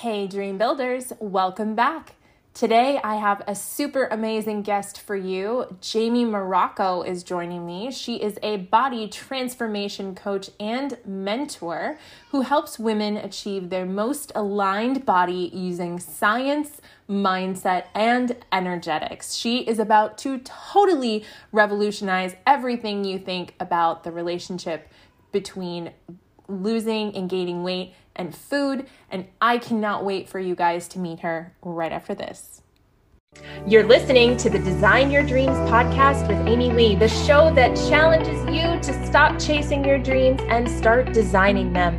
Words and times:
Hey, 0.00 0.26
Dream 0.26 0.58
Builders, 0.58 1.12
welcome 1.18 1.74
back. 1.74 2.16
Today, 2.52 3.00
I 3.02 3.14
have 3.14 3.42
a 3.46 3.54
super 3.54 4.06
amazing 4.10 4.62
guest 4.62 5.00
for 5.00 5.16
you. 5.16 5.76
Jaime 5.82 6.26
Morocco 6.26 7.02
is 7.02 7.22
joining 7.22 7.64
me. 7.64 7.90
She 7.90 8.16
is 8.16 8.36
a 8.42 8.56
body 8.56 9.08
transformation 9.08 10.14
coach 10.14 10.50
and 10.58 10.98
mentor 11.06 11.96
who 12.32 12.42
helps 12.42 12.78
women 12.78 13.16
achieve 13.16 13.70
their 13.70 13.86
most 13.86 14.30
aligned 14.34 15.06
body 15.06 15.50
using 15.54 15.98
science, 16.00 16.82
mindset, 17.08 17.84
and 17.94 18.36
energetics. 18.52 19.34
She 19.34 19.60
is 19.60 19.78
about 19.78 20.18
to 20.18 20.38
totally 20.38 21.24
revolutionize 21.50 22.34
everything 22.46 23.04
you 23.04 23.18
think 23.18 23.54
about 23.58 24.04
the 24.04 24.10
relationship 24.10 24.90
between 25.32 25.92
losing 26.46 27.14
and 27.16 27.30
gaining 27.30 27.62
weight 27.62 27.94
and 28.16 28.34
food, 28.34 28.86
and 29.10 29.26
I 29.40 29.58
cannot 29.58 30.04
wait 30.04 30.28
for 30.28 30.40
you 30.40 30.54
guys 30.54 30.88
to 30.88 30.98
meet 30.98 31.20
her 31.20 31.54
right 31.62 31.92
after 31.92 32.14
this. 32.14 32.62
You're 33.66 33.84
listening 33.84 34.36
to 34.38 34.50
the 34.50 34.58
Design 34.58 35.10
Your 35.10 35.22
Dreams 35.22 35.56
podcast 35.70 36.28
with 36.28 36.46
Amy 36.46 36.70
Lee, 36.70 36.94
the 36.94 37.08
show 37.08 37.52
that 37.54 37.74
challenges 37.88 38.38
you 38.46 38.78
to 38.80 39.06
stop 39.06 39.40
chasing 39.40 39.84
your 39.84 39.98
dreams 39.98 40.40
and 40.48 40.68
start 40.68 41.12
designing 41.12 41.72
them. 41.72 41.98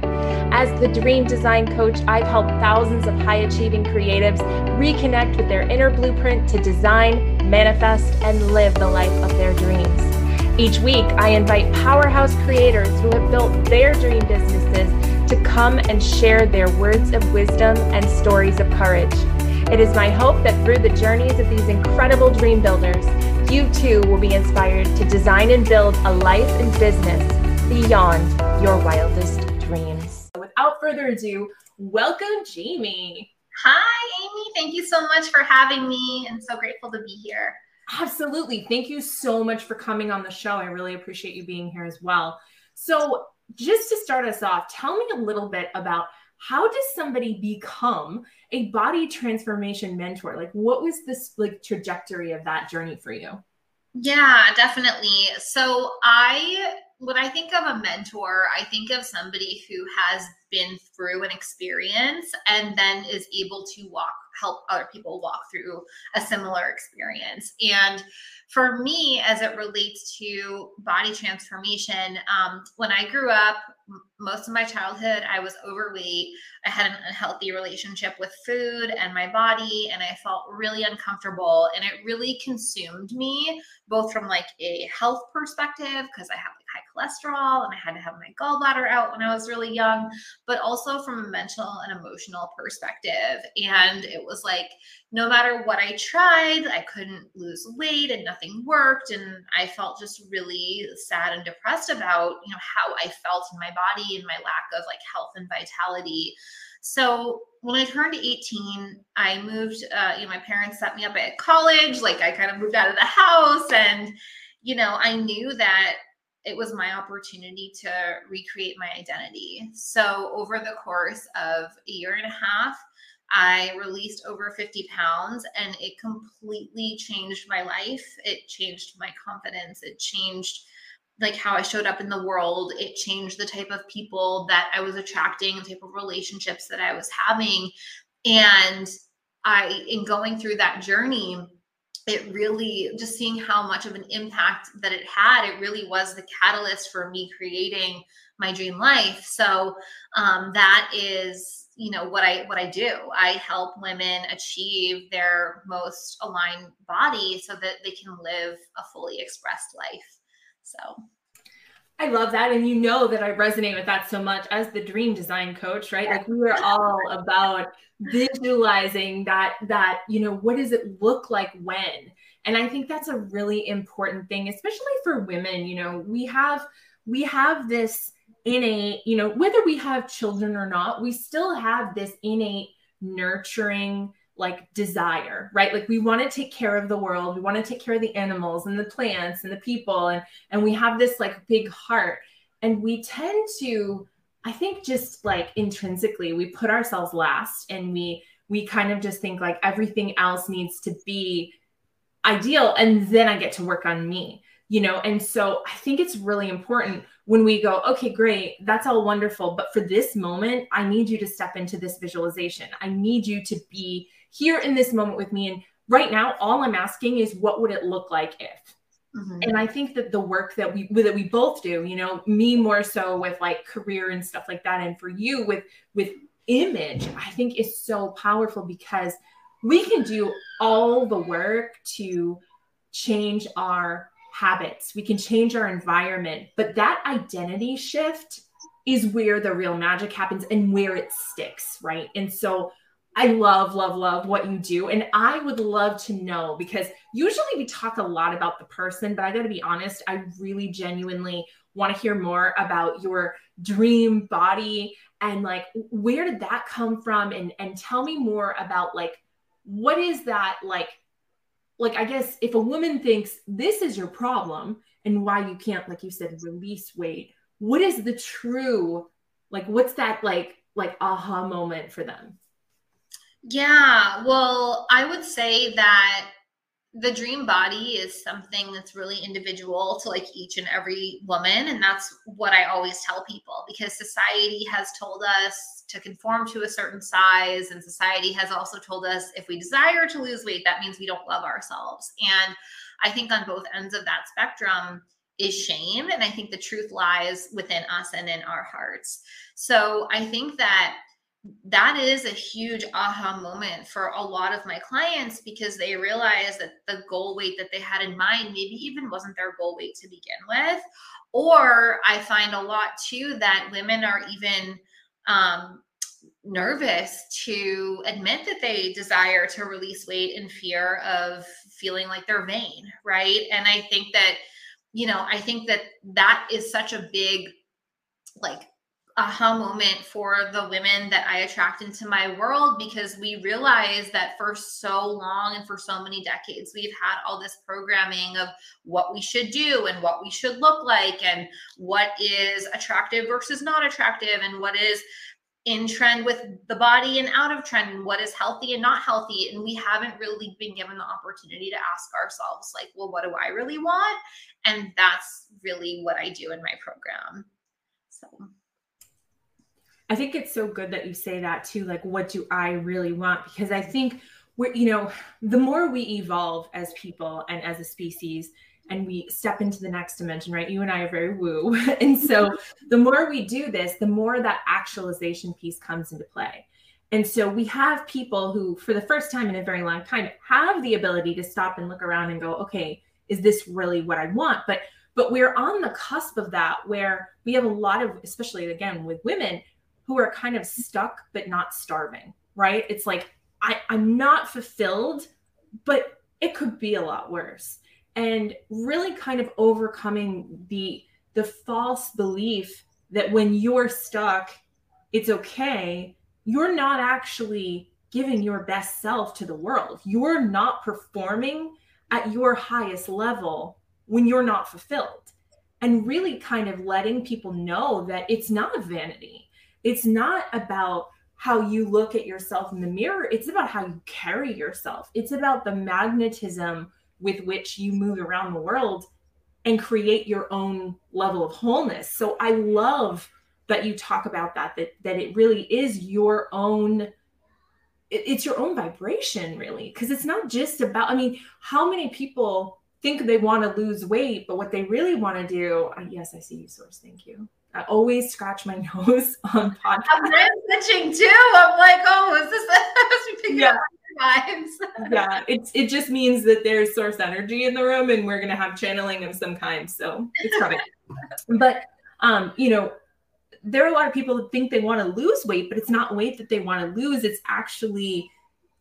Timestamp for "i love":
161.98-162.32, 243.16-243.76, 432.40-433.30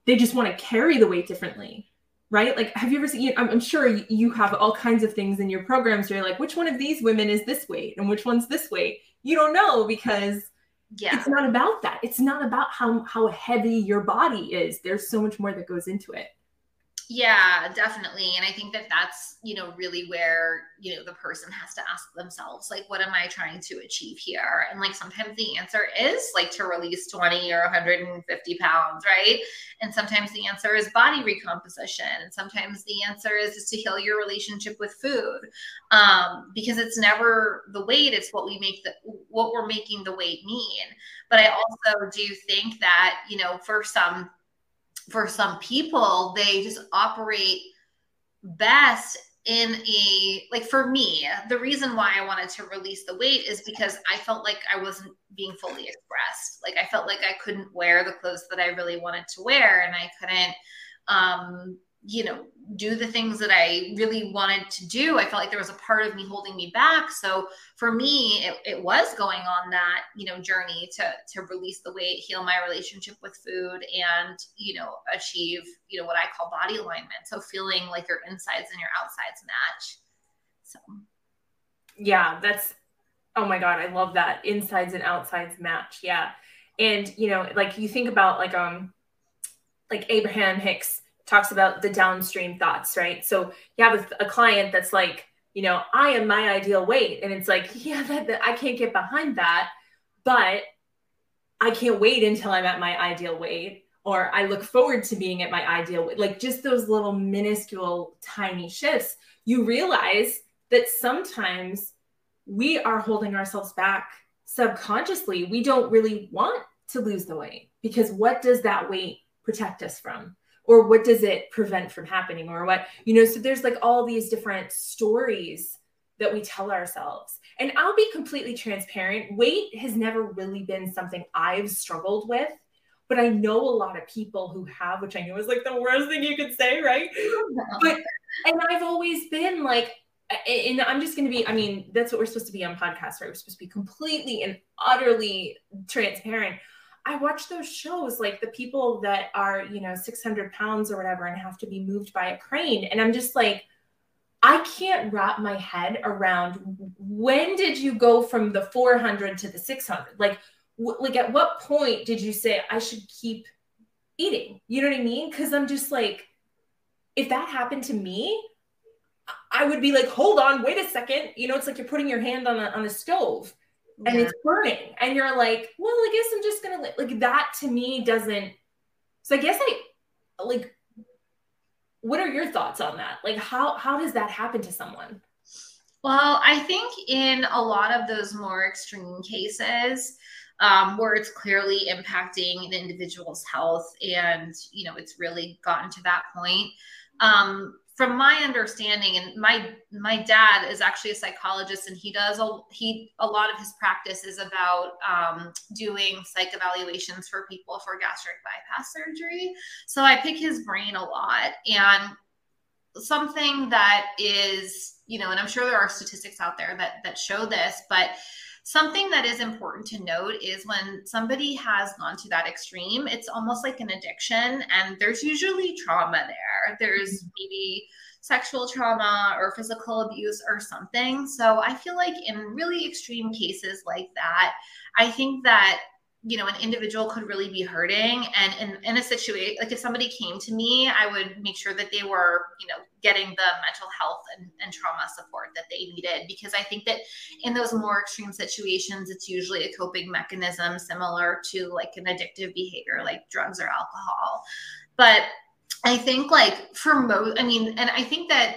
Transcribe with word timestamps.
they 0.04 0.14
just 0.14 0.34
want 0.34 0.48
to 0.48 0.64
carry 0.64 0.98
the 0.98 1.06
weight 1.08 1.26
differently 1.26 1.88
right? 2.34 2.56
Like, 2.56 2.72
have 2.74 2.90
you 2.90 2.98
ever 2.98 3.06
seen? 3.06 3.32
I'm, 3.36 3.48
I'm 3.48 3.60
sure 3.60 3.86
you 3.86 4.32
have 4.32 4.54
all 4.54 4.74
kinds 4.74 5.04
of 5.04 5.14
things 5.14 5.38
in 5.38 5.48
your 5.48 5.62
programs. 5.62 6.10
Where 6.10 6.18
you're 6.18 6.28
like, 6.28 6.40
which 6.40 6.56
one 6.56 6.66
of 6.66 6.78
these 6.80 7.00
women 7.00 7.30
is 7.30 7.46
this 7.46 7.68
weight, 7.68 7.94
and 7.96 8.08
which 8.08 8.24
one's 8.24 8.48
this 8.48 8.72
weight? 8.72 8.98
You 9.22 9.36
don't 9.36 9.52
know 9.52 9.86
because 9.86 10.42
yeah. 10.96 11.16
it's 11.16 11.28
not 11.28 11.48
about 11.48 11.80
that. 11.82 12.00
It's 12.02 12.18
not 12.18 12.44
about 12.44 12.72
how 12.72 13.04
how 13.04 13.28
heavy 13.28 13.76
your 13.76 14.00
body 14.00 14.52
is. 14.52 14.80
There's 14.80 15.08
so 15.08 15.22
much 15.22 15.38
more 15.38 15.52
that 15.52 15.68
goes 15.68 15.86
into 15.86 16.10
it. 16.10 16.26
Yeah, 17.10 17.70
definitely. 17.74 18.32
And 18.38 18.46
I 18.46 18.50
think 18.52 18.72
that 18.72 18.84
that's, 18.88 19.36
you 19.42 19.54
know, 19.54 19.74
really 19.76 20.06
where, 20.08 20.62
you 20.80 20.96
know, 20.96 21.04
the 21.04 21.12
person 21.12 21.52
has 21.52 21.74
to 21.74 21.82
ask 21.92 22.12
themselves, 22.14 22.68
like, 22.70 22.84
what 22.88 23.02
am 23.02 23.12
I 23.12 23.26
trying 23.26 23.60
to 23.60 23.74
achieve 23.84 24.16
here? 24.16 24.64
And 24.70 24.80
like 24.80 24.94
sometimes 24.94 25.36
the 25.36 25.58
answer 25.58 25.80
is 26.00 26.26
like 26.34 26.50
to 26.52 26.64
release 26.64 27.10
20 27.10 27.52
or 27.52 27.60
150 27.64 28.56
pounds, 28.56 29.04
right? 29.04 29.38
And 29.82 29.92
sometimes 29.92 30.32
the 30.32 30.46
answer 30.46 30.74
is 30.74 30.88
body 30.94 31.22
recomposition. 31.22 32.06
And 32.22 32.32
sometimes 32.32 32.84
the 32.84 33.02
answer 33.06 33.36
is 33.38 33.54
just 33.54 33.68
to 33.70 33.76
heal 33.76 33.98
your 33.98 34.16
relationship 34.16 34.76
with 34.80 34.94
food. 35.02 35.40
Um, 35.90 36.52
because 36.54 36.78
it's 36.78 36.98
never 36.98 37.64
the 37.72 37.84
weight, 37.84 38.14
it's 38.14 38.30
what 38.32 38.46
we 38.46 38.58
make 38.58 38.82
the 38.82 38.92
what 39.28 39.52
we're 39.52 39.66
making 39.66 40.04
the 40.04 40.16
weight 40.16 40.40
mean. 40.44 40.86
But 41.28 41.40
I 41.40 41.48
also 41.48 42.10
do 42.12 42.26
think 42.48 42.80
that, 42.80 43.20
you 43.28 43.36
know, 43.36 43.58
for 43.58 43.82
some 43.82 44.30
for 45.10 45.28
some 45.28 45.58
people, 45.58 46.32
they 46.36 46.62
just 46.62 46.80
operate 46.92 47.60
best 48.42 49.18
in 49.46 49.74
a 49.74 50.42
like 50.50 50.64
for 50.64 50.86
me 50.86 51.28
the 51.50 51.58
reason 51.58 51.94
why 51.94 52.12
i 52.16 52.26
wanted 52.26 52.48
to 52.48 52.64
release 52.64 53.04
the 53.04 53.16
weight 53.16 53.44
is 53.46 53.60
because 53.66 53.98
i 54.10 54.16
felt 54.16 54.42
like 54.42 54.58
i 54.74 54.82
wasn't 54.82 55.12
being 55.36 55.54
fully 55.60 55.86
expressed. 55.86 56.62
Like 56.62 56.76
i 56.82 56.86
felt 56.86 57.06
like 57.06 57.18
i 57.18 57.36
couldn't 57.42 57.74
wear 57.74 58.04
the 58.04 58.12
clothes 58.12 58.46
that 58.48 58.58
i 58.58 58.68
really 58.68 58.96
wanted 58.96 59.26
to 59.34 59.42
wear 59.42 59.82
and 59.82 59.94
i 59.94 60.10
couldn't 60.18 60.54
um 61.08 61.78
you 62.06 62.24
know, 62.24 62.44
do 62.76 62.94
the 62.94 63.06
things 63.06 63.38
that 63.38 63.50
I 63.50 63.94
really 63.96 64.32
wanted 64.32 64.70
to 64.70 64.86
do. 64.88 65.18
I 65.18 65.24
felt 65.24 65.42
like 65.42 65.50
there 65.50 65.58
was 65.58 65.70
a 65.70 65.74
part 65.74 66.06
of 66.06 66.14
me 66.14 66.26
holding 66.26 66.56
me 66.56 66.70
back. 66.72 67.10
So 67.10 67.46
for 67.76 67.92
me, 67.92 68.44
it, 68.44 68.56
it 68.64 68.82
was 68.82 69.14
going 69.14 69.40
on 69.40 69.70
that, 69.70 70.02
you 70.16 70.26
know, 70.26 70.38
journey 70.38 70.88
to 70.96 71.12
to 71.34 71.42
release 71.42 71.80
the 71.80 71.92
weight, 71.92 72.18
heal 72.18 72.42
my 72.42 72.56
relationship 72.66 73.16
with 73.22 73.38
food, 73.46 73.80
and, 73.82 74.38
you 74.56 74.74
know, 74.74 74.94
achieve, 75.14 75.62
you 75.88 76.00
know, 76.00 76.06
what 76.06 76.16
I 76.16 76.24
call 76.36 76.50
body 76.50 76.78
alignment. 76.78 77.26
So 77.26 77.40
feeling 77.40 77.86
like 77.88 78.08
your 78.08 78.20
insides 78.28 78.70
and 78.70 78.80
your 78.80 78.90
outsides 78.98 79.44
match. 79.46 79.98
So 80.62 80.78
yeah, 81.96 82.40
that's 82.40 82.74
Oh 83.36 83.46
my 83.46 83.58
god, 83.58 83.80
I 83.80 83.92
love 83.92 84.14
that 84.14 84.44
insides 84.44 84.94
and 84.94 85.02
outsides 85.02 85.58
match. 85.58 85.98
Yeah, 86.02 86.30
and 86.78 87.12
you 87.18 87.30
know, 87.30 87.48
like 87.56 87.78
you 87.78 87.88
think 87.88 88.08
about 88.08 88.38
like 88.38 88.54
um, 88.54 88.92
like 89.90 90.06
Abraham 90.08 90.60
Hicks 90.60 91.02
talks 91.26 91.52
about 91.52 91.82
the 91.82 91.90
downstream 91.90 92.58
thoughts, 92.58 92.96
right? 92.96 93.24
So 93.24 93.52
you 93.76 93.84
have 93.84 94.12
a, 94.20 94.24
a 94.24 94.28
client 94.28 94.72
that's 94.72 94.92
like, 94.92 95.26
you 95.54 95.62
know, 95.62 95.82
I 95.92 96.10
am 96.10 96.26
my 96.26 96.50
ideal 96.50 96.84
weight, 96.84 97.20
and 97.22 97.32
it's 97.32 97.48
like, 97.48 97.70
yeah, 97.74 98.02
that, 98.02 98.26
that 98.26 98.42
I 98.46 98.54
can't 98.54 98.78
get 98.78 98.92
behind 98.92 99.38
that, 99.38 99.70
but 100.24 100.62
I 101.60 101.70
can't 101.70 102.00
wait 102.00 102.24
until 102.24 102.50
I'm 102.50 102.66
at 102.66 102.80
my 102.80 102.98
ideal 103.00 103.38
weight, 103.38 103.84
or 104.04 104.30
I 104.34 104.46
look 104.46 104.62
forward 104.62 105.04
to 105.04 105.16
being 105.16 105.42
at 105.42 105.50
my 105.50 105.66
ideal 105.66 106.06
weight. 106.06 106.18
Like 106.18 106.38
just 106.38 106.62
those 106.62 106.88
little 106.88 107.12
minuscule, 107.12 108.16
tiny 108.22 108.68
shifts, 108.68 109.16
you 109.44 109.64
realize 109.64 110.40
that 110.70 110.88
sometimes 110.88 111.92
we 112.46 112.78
are 112.78 112.98
holding 112.98 113.34
ourselves 113.34 113.72
back 113.72 114.10
subconsciously. 114.44 115.44
We 115.44 115.62
don't 115.62 115.90
really 115.90 116.28
want 116.32 116.62
to 116.88 117.00
lose 117.00 117.26
the 117.26 117.36
weight 117.36 117.70
because 117.82 118.12
what 118.12 118.42
does 118.42 118.62
that 118.62 118.90
weight 118.90 119.18
protect 119.42 119.82
us 119.82 119.98
from? 119.98 120.36
Or 120.64 120.88
what 120.88 121.04
does 121.04 121.22
it 121.22 121.50
prevent 121.50 121.92
from 121.92 122.06
happening? 122.06 122.48
Or 122.48 122.64
what, 122.64 122.86
you 123.04 123.14
know, 123.14 123.24
so 123.24 123.38
there's 123.38 123.64
like 123.64 123.76
all 123.82 124.06
these 124.06 124.28
different 124.28 124.72
stories 124.72 125.78
that 126.18 126.32
we 126.32 126.40
tell 126.40 126.70
ourselves. 126.70 127.38
And 127.58 127.72
I'll 127.76 127.96
be 127.96 128.10
completely 128.12 128.54
transparent. 128.54 129.36
Weight 129.36 129.76
has 129.76 129.96
never 129.96 130.22
really 130.22 130.62
been 130.62 130.92
something 130.92 131.24
I've 131.34 131.70
struggled 131.70 132.28
with, 132.28 132.50
but 133.08 133.18
I 133.18 133.28
know 133.28 133.60
a 133.60 133.76
lot 133.76 133.96
of 133.96 134.06
people 134.08 134.48
who 134.48 134.64
have, 134.66 135.02
which 135.02 135.16
I 135.16 135.20
know 135.20 135.36
is 135.36 135.46
like 135.46 135.64
the 135.64 135.80
worst 135.80 136.08
thing 136.08 136.22
you 136.22 136.36
could 136.36 136.54
say, 136.54 136.80
right? 136.80 137.08
But 137.80 138.00
and 138.46 138.60
I've 138.70 138.82
always 138.82 139.28
been 139.28 139.62
like, 139.62 139.92
and 140.48 140.80
I'm 140.80 141.00
just 141.00 141.16
going 141.16 141.26
to 141.26 141.30
be, 141.30 141.46
I 141.46 141.52
mean, 141.52 141.90
that's 141.92 142.12
what 142.12 142.18
we're 142.18 142.26
supposed 142.26 142.46
to 142.46 142.52
be 142.52 142.64
on 142.64 142.76
podcasts, 142.76 143.20
right? 143.20 143.28
We're 143.28 143.34
supposed 143.34 143.58
to 143.58 143.64
be 143.64 143.68
completely 143.68 144.42
and 144.42 144.58
utterly 144.78 145.58
transparent. 145.88 146.56
I 147.06 147.16
watch 147.16 147.48
those 147.48 147.70
shows, 147.70 148.18
like 148.18 148.40
the 148.40 148.48
people 148.48 149.00
that 149.02 149.26
are, 149.34 149.64
you 149.64 149.80
know, 149.80 149.94
600 149.94 150.52
pounds 150.52 150.90
or 150.90 150.96
whatever 150.96 151.26
and 151.26 151.38
have 151.38 151.58
to 151.58 151.66
be 151.66 151.84
moved 151.84 152.12
by 152.12 152.28
a 152.28 152.38
crane. 152.38 152.84
And 152.84 153.00
I'm 153.00 153.12
just 153.12 153.36
like, 153.36 153.64
I 154.42 154.64
can't 154.76 155.12
wrap 155.12 155.38
my 155.38 155.56
head 155.56 156.00
around 156.04 156.60
when 156.98 157.56
did 157.56 157.78
you 157.78 157.94
go 157.94 158.22
from 158.22 158.52
the 158.52 158.62
400 158.62 159.38
to 159.38 159.48
the 159.48 159.58
600? 159.58 160.18
Like, 160.18 160.38
w- 160.78 160.96
like 161.00 161.16
at 161.16 161.32
what 161.32 161.60
point 161.60 162.06
did 162.06 162.20
you 162.20 162.32
say 162.32 162.60
I 162.70 162.78
should 162.78 163.06
keep 163.08 163.46
eating? 164.18 164.60
You 164.68 164.82
know 164.82 164.88
what 164.88 165.00
I 165.00 165.02
mean? 165.02 165.30
Because 165.30 165.52
I'm 165.52 165.66
just 165.66 165.90
like, 165.90 166.26
if 167.16 167.28
that 167.28 167.48
happened 167.48 167.84
to 167.84 167.94
me, 167.94 168.42
I 169.50 169.66
would 169.66 169.80
be 169.80 169.92
like, 169.92 170.08
hold 170.08 170.38
on, 170.38 170.62
wait 170.62 170.78
a 170.78 170.88
second. 170.88 171.30
You 171.36 171.48
know, 171.48 171.56
it's 171.56 171.66
like 171.66 171.78
you're 171.78 171.86
putting 171.86 172.08
your 172.08 172.20
hand 172.20 172.48
on 172.48 172.58
a 172.58 172.70
on 172.70 172.84
a 172.84 172.90
stove 172.90 173.54
and 174.04 174.16
yeah. 174.16 174.22
it's 174.22 174.32
burning, 174.42 174.94
and 175.00 175.14
you're 175.14 175.36
like, 175.36 175.70
well, 175.78 175.94
I 175.94 176.10
guess 176.12 176.32
I'm 176.34 176.42
just 176.42 176.62
gonna 176.62 176.94
like 176.98 177.20
that. 177.20 177.54
To 177.60 177.70
me, 177.70 178.04
doesn't. 178.04 178.52
So 179.22 179.36
I 179.36 179.38
guess 179.38 179.58
I 179.60 180.44
like 180.44 180.74
what 182.04 182.20
are 182.20 182.28
your 182.28 182.52
thoughts 182.52 182.82
on 182.82 182.98
that? 182.98 183.18
Like 183.24 183.38
how 183.38 183.78
how 183.78 183.98
does 183.98 184.12
that 184.12 184.30
happen 184.30 184.60
to 184.60 184.72
someone? 184.72 185.22
Well, 186.02 186.38
I 186.44 186.58
think 186.60 186.92
in 187.08 187.46
a 187.50 187.62
lot 187.62 187.92
of 187.92 188.06
those 188.06 188.34
more 188.34 188.68
extreme 188.68 189.22
cases, 189.22 190.18
um, 190.60 190.98
where 190.98 191.14
it's 191.14 191.30
clearly 191.30 191.88
impacting 191.90 192.66
an 192.66 192.74
individual's 192.74 193.42
health, 193.50 193.90
and 194.02 194.52
you 194.70 194.84
know 194.84 194.96
it's 194.96 195.18
really 195.18 195.58
gotten 195.64 195.88
to 195.90 196.02
that 196.02 196.24
point. 196.36 196.68
Um, 197.20 197.78
from 197.94 198.18
my 198.18 198.34
understanding 198.42 199.16
and 199.18 199.40
my 199.40 199.70
my 199.92 200.20
dad 200.22 200.68
is 200.68 200.80
actually 200.80 201.12
a 201.12 201.14
psychologist 201.14 201.88
and 201.88 201.96
he 201.96 202.12
does 202.12 202.38
a 202.38 202.58
he 202.70 203.12
a 203.20 203.26
lot 203.26 203.52
of 203.52 203.58
his 203.58 203.72
practice 203.78 204.24
is 204.24 204.38
about 204.38 204.92
um, 205.08 205.52
doing 205.76 206.20
psych 206.24 206.52
evaluations 206.52 207.28
for 207.28 207.46
people 207.48 207.80
for 207.84 207.98
gastric 207.98 208.36
bypass 208.44 208.92
surgery. 208.92 209.54
So 209.86 210.02
i 210.02 210.16
pick 210.16 210.36
his 210.36 210.64
brain 210.64 210.96
a 210.96 211.04
lot 211.04 211.52
and 211.66 212.10
something 212.96 213.68
that 213.70 214.06
is 214.18 214.96
you 215.06 215.18
know 215.18 215.30
and 215.30 215.40
i'm 215.40 215.48
sure 215.48 215.64
there 215.64 215.78
are 215.78 215.88
statistics 215.88 216.40
out 216.40 216.56
there 216.56 216.76
that 216.78 216.94
that 217.02 217.18
show 217.18 217.44
this 217.44 217.82
but 217.88 218.10
Something 218.66 219.10
that 219.10 219.26
is 219.26 219.40
important 219.40 219.86
to 219.88 220.02
note 220.02 220.36
is 220.42 220.66
when 220.66 221.06
somebody 221.06 221.54
has 221.54 221.92
gone 221.98 222.16
to 222.16 222.28
that 222.30 222.46
extreme, 222.46 223.06
it's 223.06 223.28
almost 223.28 223.62
like 223.62 223.80
an 223.80 223.90
addiction, 223.90 224.64
and 224.72 224.96
there's 224.98 225.22
usually 225.22 225.76
trauma 225.76 226.26
there. 226.26 226.76
There's 226.80 227.10
mm-hmm. 227.10 227.28
maybe 227.38 227.86
sexual 228.22 228.66
trauma 228.66 229.36
or 229.38 229.52
physical 229.54 230.00
abuse 230.00 230.42
or 230.48 230.60
something. 230.60 231.26
So 231.26 231.60
I 231.60 231.74
feel 231.74 231.94
like 231.94 232.14
in 232.26 232.38
really 232.38 232.86
extreme 232.86 233.34
cases 233.34 233.82
like 233.86 234.08
that, 234.14 234.54
I 234.98 235.10
think 235.10 235.44
that 235.44 235.80
you 236.26 236.38
know 236.38 236.46
an 236.46 236.54
individual 236.60 237.06
could 237.10 237.28
really 237.28 237.48
be 237.50 237.62
hurting. 237.62 238.24
And 238.36 238.54
in, 238.60 238.84
in 238.84 238.96
a 238.96 239.02
situation 239.02 239.56
like 239.60 239.72
if 239.72 239.78
somebody 239.78 240.08
came 240.08 240.38
to 240.40 240.54
me 240.54 240.88
i 240.88 241.10
would 241.10 241.42
make 241.42 241.56
sure 241.56 241.74
that 241.74 241.90
they 241.92 242.02
were 242.02 242.46
you 242.60 242.66
know 242.66 242.82
getting 243.02 243.28
the 243.28 243.50
mental 243.66 243.88
health 244.00 244.22
and, 244.36 244.48
and 244.62 244.72
trauma 244.72 245.06
support 245.14 245.48
that 245.54 245.64
they 245.70 245.84
needed. 245.92 246.26
Because 246.26 246.54
i 246.54 246.62
think 246.62 246.84
that 246.86 246.98
in 247.42 247.54
those 247.54 247.72
more 247.72 248.00
extreme 248.00 248.32
situations 248.32 249.10
it's 249.10 249.28
usually 249.28 249.64
a 249.64 249.72
coping 249.72 250.10
mechanism 250.10 250.78
similar 250.78 251.40
to 251.52 251.68
like 251.68 251.92
an 251.96 252.06
addictive 252.06 252.54
behavior 252.54 253.02
like 253.04 253.28
drugs 253.30 253.60
or 253.60 253.68
alcohol. 253.68 254.42
But 254.96 255.22
i 255.84 255.96
think 255.96 256.30
like 256.30 256.74
for 256.74 256.94
most 256.94 257.38
i 257.38 257.42
mean 257.42 257.78
and 257.78 257.90
i 257.90 258.02
think 258.02 258.30
that 258.30 258.56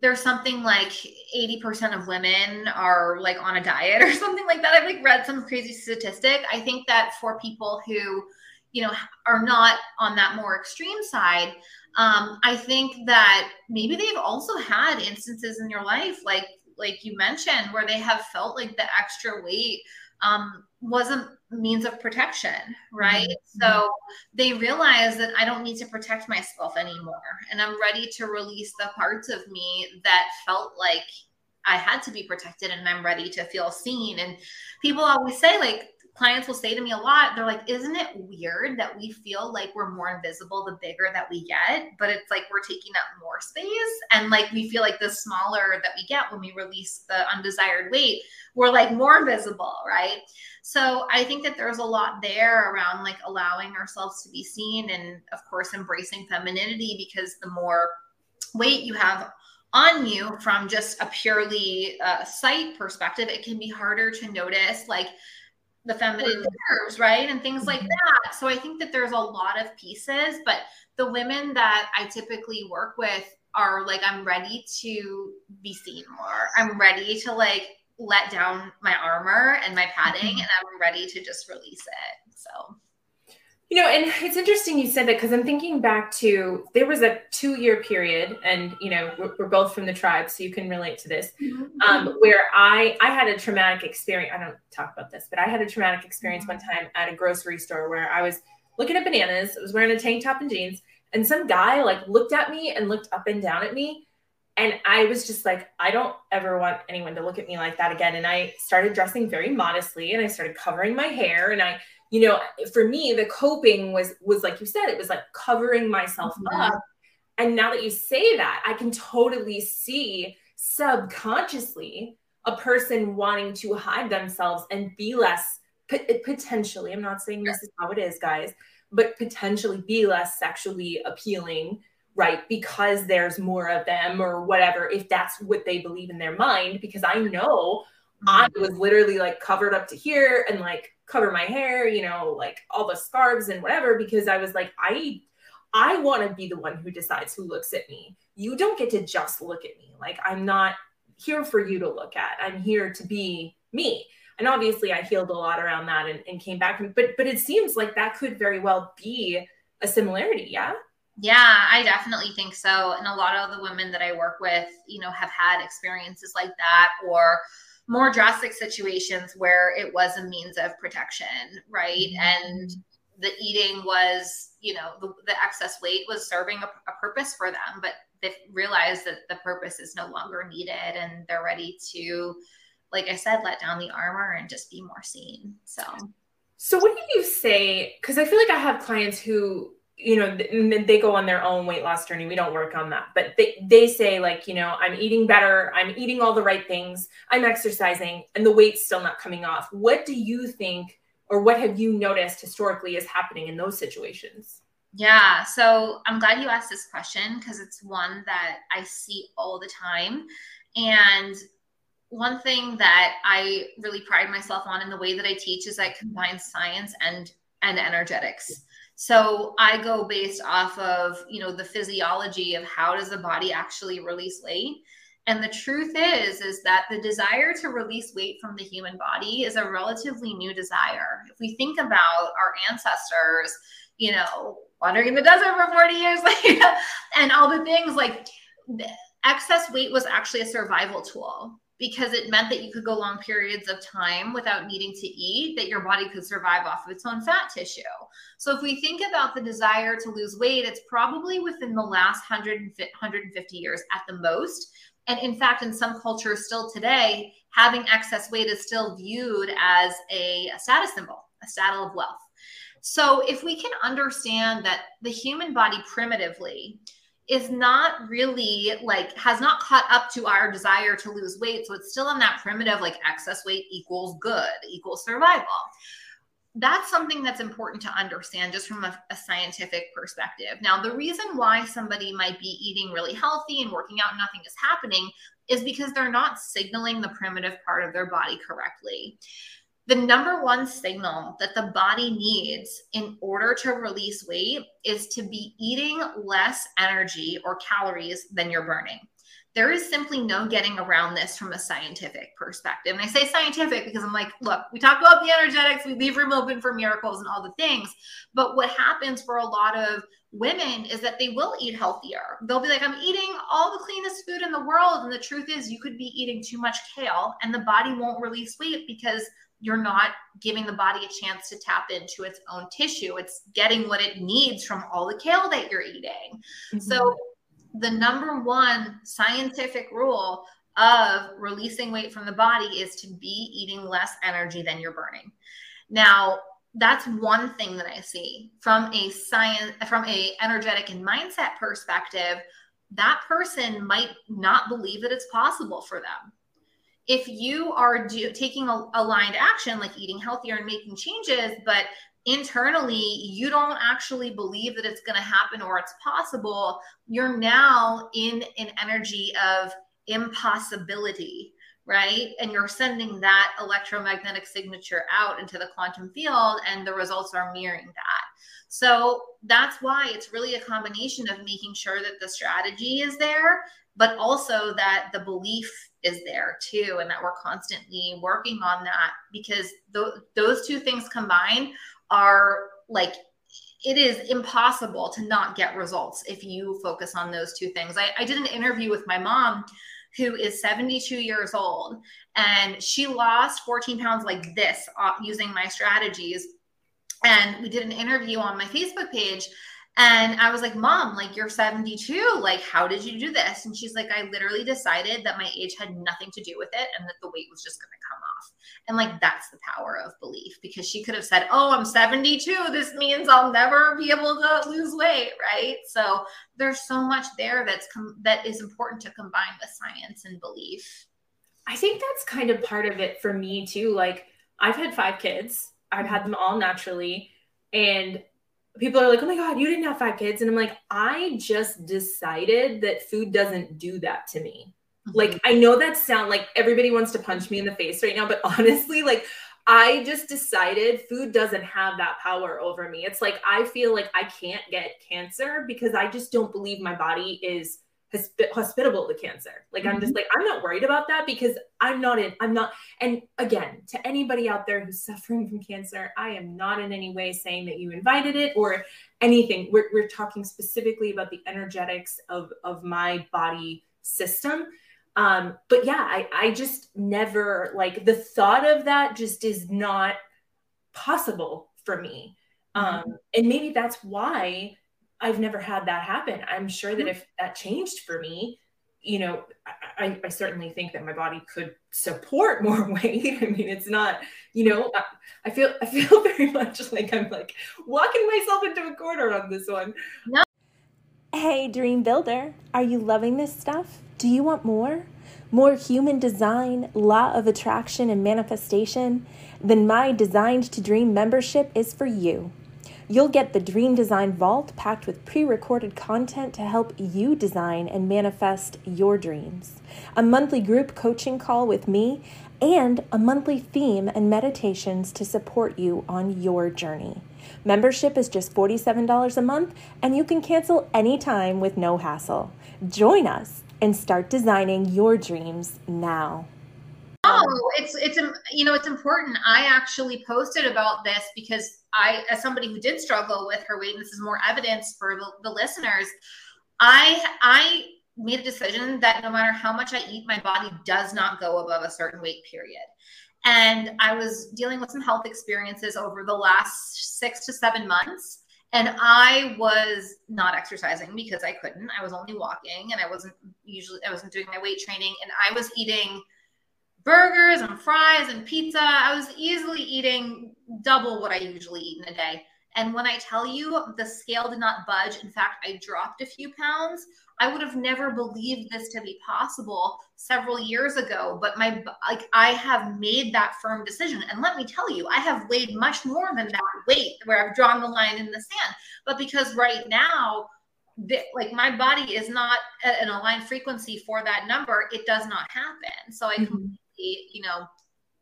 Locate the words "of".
1.98-2.06, 21.84-22.00, 29.28-29.46, 55.32-55.40, 69.60-69.76, 133.68-133.84, 163.36-163.56, 170.58-170.76, 220.78-221.22, 222.54-222.64, 243.68-243.80, 246.86-246.92, 261.86-261.94, 287.84-287.92, 309.78-310.02, 330.76-331.30, 359.44-359.72, 371.28-371.44, 410.04-410.12, 422.50-422.62, 422.84-423.00, 462.28-462.50, 462.64-462.84, 468.66-468.84, 497.32-497.46